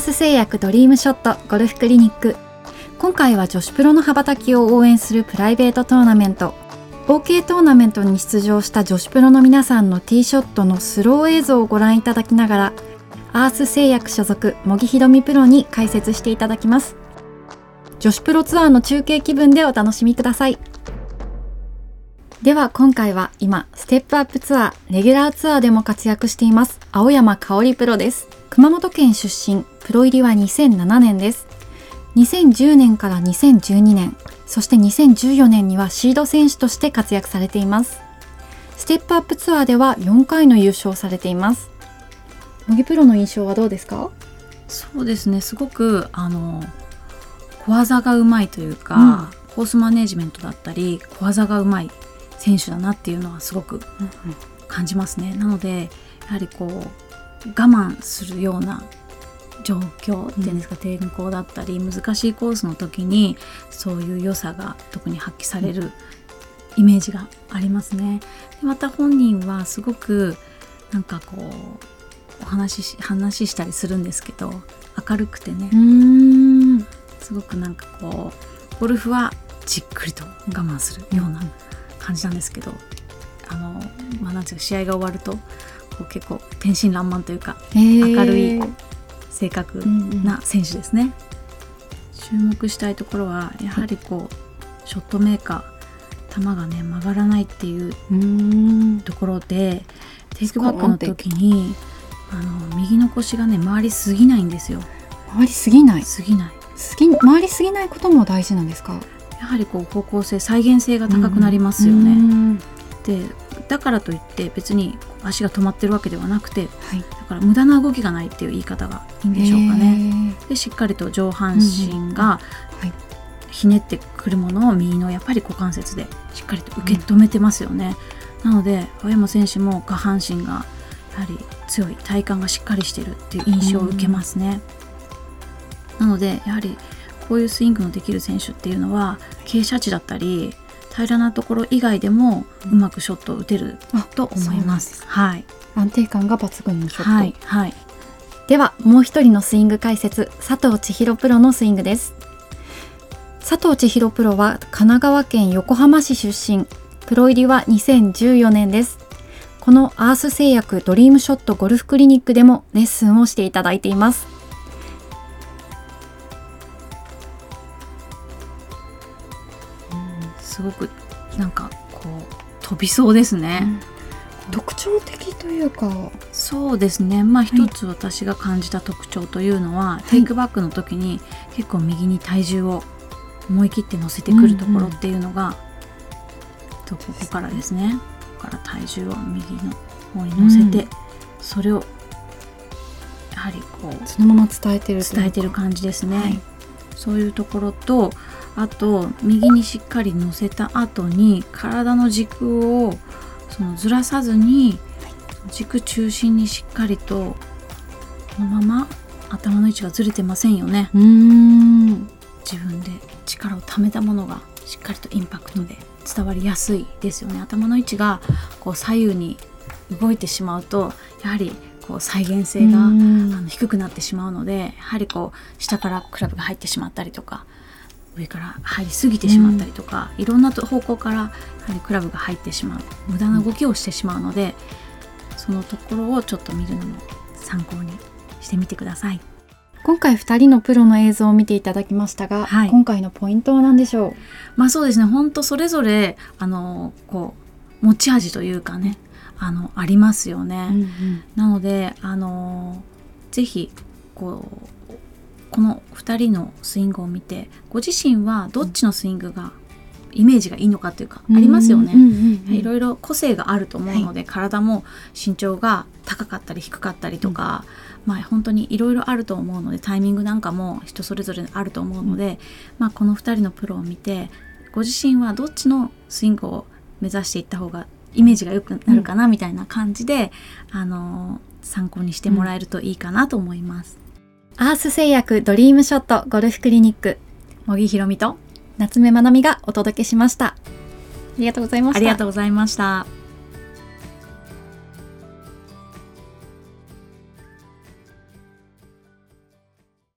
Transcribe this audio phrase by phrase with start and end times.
[0.00, 2.34] ース製薬ドリームショットゴルフクリニック。
[2.98, 6.54] 今回は女子プロの羽ばたきを応援するプライベートトーナメント。
[7.06, 12.72] OK トーナメントに出場した女子プロの皆さんのティーショットのスロー映像をご覧いただきながら
[13.34, 16.96] アース製薬所属茂木ひろみプロに解説していただきます。
[17.98, 20.58] 女子プロツアーの中継気分でお楽しみください。
[22.40, 28.39] では今回は今ステップアップツアーレギュラーツアーでも活躍しています青山香織プロです。
[28.50, 31.46] 熊本県出身プロ入りは2007年です。
[32.16, 38.00] 2010年から2012年そして2014年にはシード選手として活躍されています。
[38.76, 41.70] ステップアップツアーでは4回の優勝されています。
[42.66, 44.10] 茂木プロの印象はどうですか？
[44.66, 45.40] そうですね。
[45.40, 46.60] すごくあの
[47.64, 51.90] 小技がうまいというか、うん、コースマネジメントだったり小技がうまい
[52.38, 53.80] 選手だなっていうのはすごく
[54.66, 55.34] 感じますね。
[55.34, 55.88] なので
[56.26, 57.09] やはりこう
[57.46, 58.82] 我慢するような
[59.62, 63.36] 状況っていうんですか、うん、天候だったり難しいコースの時に
[63.70, 65.90] そういう良さが特に発揮される
[66.76, 68.20] イメージがありますね。
[68.60, 70.36] でまた本人はすごく
[70.92, 74.62] なんかこうお話し話したりするんですけど
[75.08, 75.70] 明るくてね。
[77.20, 78.32] すごくなんかこ
[78.76, 79.32] うゴルフは
[79.66, 81.40] じっくりと我慢するような
[81.98, 82.72] 感じなんですけど
[83.48, 83.80] あの、
[84.20, 85.38] まあ、なんていうか試合が終わると
[86.00, 88.60] こう結構天真爛漫というか明るい
[89.28, 89.82] 性格
[90.24, 91.02] な選手ですね。
[92.32, 97.92] うんうん、注目したいところはやはりこうショットメーカー球がね曲がらないっていう
[99.02, 99.82] ところで
[100.36, 101.74] テイクバックの時に
[102.32, 104.80] あの右の腰がね回りすぎないんですよ。
[105.32, 106.02] 回りすぎない。
[106.02, 106.52] すぎない。
[106.76, 108.98] すぎ回りすぎないことも大事なんですか？
[109.38, 112.58] やはりこう方向性再現性が高くなりますよね。
[113.04, 113.26] で
[113.68, 120.34] だからといって別に足が止まってるわけではなくて、はい、だから無駄な動きがないっていう言い方がいいんでしょうかね。
[120.48, 122.40] でしっかりと上半身が
[123.50, 127.96] ひねってくるものを右のやっぱり股関節でしっかりと受け止めてますよね。
[128.44, 130.64] うん、なので青山選手も下半身が
[131.12, 131.38] やはり
[131.68, 134.60] 強い体幹がしっかりしてるっていう印象を受けますね。
[135.98, 136.78] うん、なのでやはり
[137.28, 140.54] こういうスイングのできる選手っていうのは傾斜地だったり
[141.06, 143.76] 平らなところ以外でもうまくショットを打てる
[144.14, 145.04] と思います。
[145.06, 145.44] はい。
[145.74, 147.10] 安定感が抜群のショット。
[147.10, 147.34] はい。
[147.44, 147.74] はい、
[148.48, 152.14] ではもう一人のスイング解説、佐藤千尋プロのスイングです。
[153.40, 156.66] 佐藤千尋プロは神奈川県横浜市出身。
[157.06, 158.98] プロ入りは2014年です。
[159.60, 164.26] このアース製薬ドリームショットゴルフクリニックでもレッスンをしていただいています。
[170.60, 170.90] すごく
[171.38, 173.62] なんかこう飛びそうですね、
[174.46, 176.10] うん、特徴的というか。
[176.32, 177.24] そうですね。
[177.24, 181.20] まあ一つ私が感じた特徴というのは、はい、テイクバックの時に
[181.54, 182.82] 結構右に体重を
[183.48, 185.54] 思い切って乗せてくるところっていうのが、うんうん、
[186.84, 187.98] とここからですね。
[188.38, 189.72] ここから体重を右の
[190.14, 190.88] 方に乗せて、うん、
[191.40, 191.82] それを
[193.32, 196.40] やはりこうそのまま伝えてる伝えてる感じですね、はい、
[197.00, 198.10] そういうところと
[198.56, 202.92] あと右にしっかり乗せた後に体の軸を
[203.48, 204.78] そのずらさずに
[205.50, 207.34] 軸中心にしっかりと
[208.36, 208.88] このまま
[209.30, 210.90] 頭の位置がずれてませんよね。
[210.92, 212.06] うん。
[212.44, 212.90] 自分で
[213.24, 215.78] 力をためたものがしっかりとインパクトで
[216.14, 217.40] 伝わりやすいですよね。
[217.40, 218.20] 頭の位置が
[218.60, 219.38] こう左右に
[220.02, 220.92] 動いてしまうと
[221.24, 221.52] やはり
[221.90, 227.44] こう再現性があの低くなってしまうのでやはりこう下からクラブが入ってしまったりとか
[228.16, 231.32] 上から入りすぎてしまったりとか、うん、いろんな方向からやは
[231.70, 234.54] りクラブが入ってしまう無駄な動きをしてしまうので、
[235.36, 236.96] そのところをちょっと見るのも
[237.34, 237.92] 参考に
[238.40, 239.20] してみてください。
[239.84, 244.14] 今回2人のプロの映像を見ていただきましたが、はい、今回のポイントは何でしょう？
[244.56, 245.04] まあそうですね。
[245.06, 247.34] 本当それぞれあのこ
[247.82, 248.98] う持ち味というかね
[249.40, 250.68] あのありますよね。
[250.70, 250.88] うんうん、
[251.34, 252.82] なのであの
[253.30, 253.70] ぜひ
[254.14, 254.44] こ
[254.88, 254.94] う
[255.50, 259.52] この2人のスイングを見てご自身はどっちのスイングが
[260.12, 261.92] イメージがいいのかというか、ありますよね、
[262.48, 264.82] いろいろ個性があると思うので、はい、体も
[265.14, 267.64] 身長が高かったり低かったりとか、
[268.06, 272.38] うん、まあ本当にいろいろあると思うのでタイミングなんかも人それぞれあると思うので、うん、
[272.78, 274.30] まあ、この2人のプロを見て
[274.72, 276.66] ご自身はどっちのスイングを
[277.00, 280.32] 目指していった方がイメージが良くなるかなみたいな感じで、
[280.72, 283.98] うん、あの参考にしてもらえるといいかなと思います。
[284.56, 287.18] アース製薬ドリームショットゴルフクリニック。
[287.66, 288.36] 茂木ひろみと
[288.78, 290.46] 夏目まなみがお届けしました。
[290.46, 290.54] あ
[291.38, 291.98] りがとうございました。
[291.98, 293.19] ありがとうございました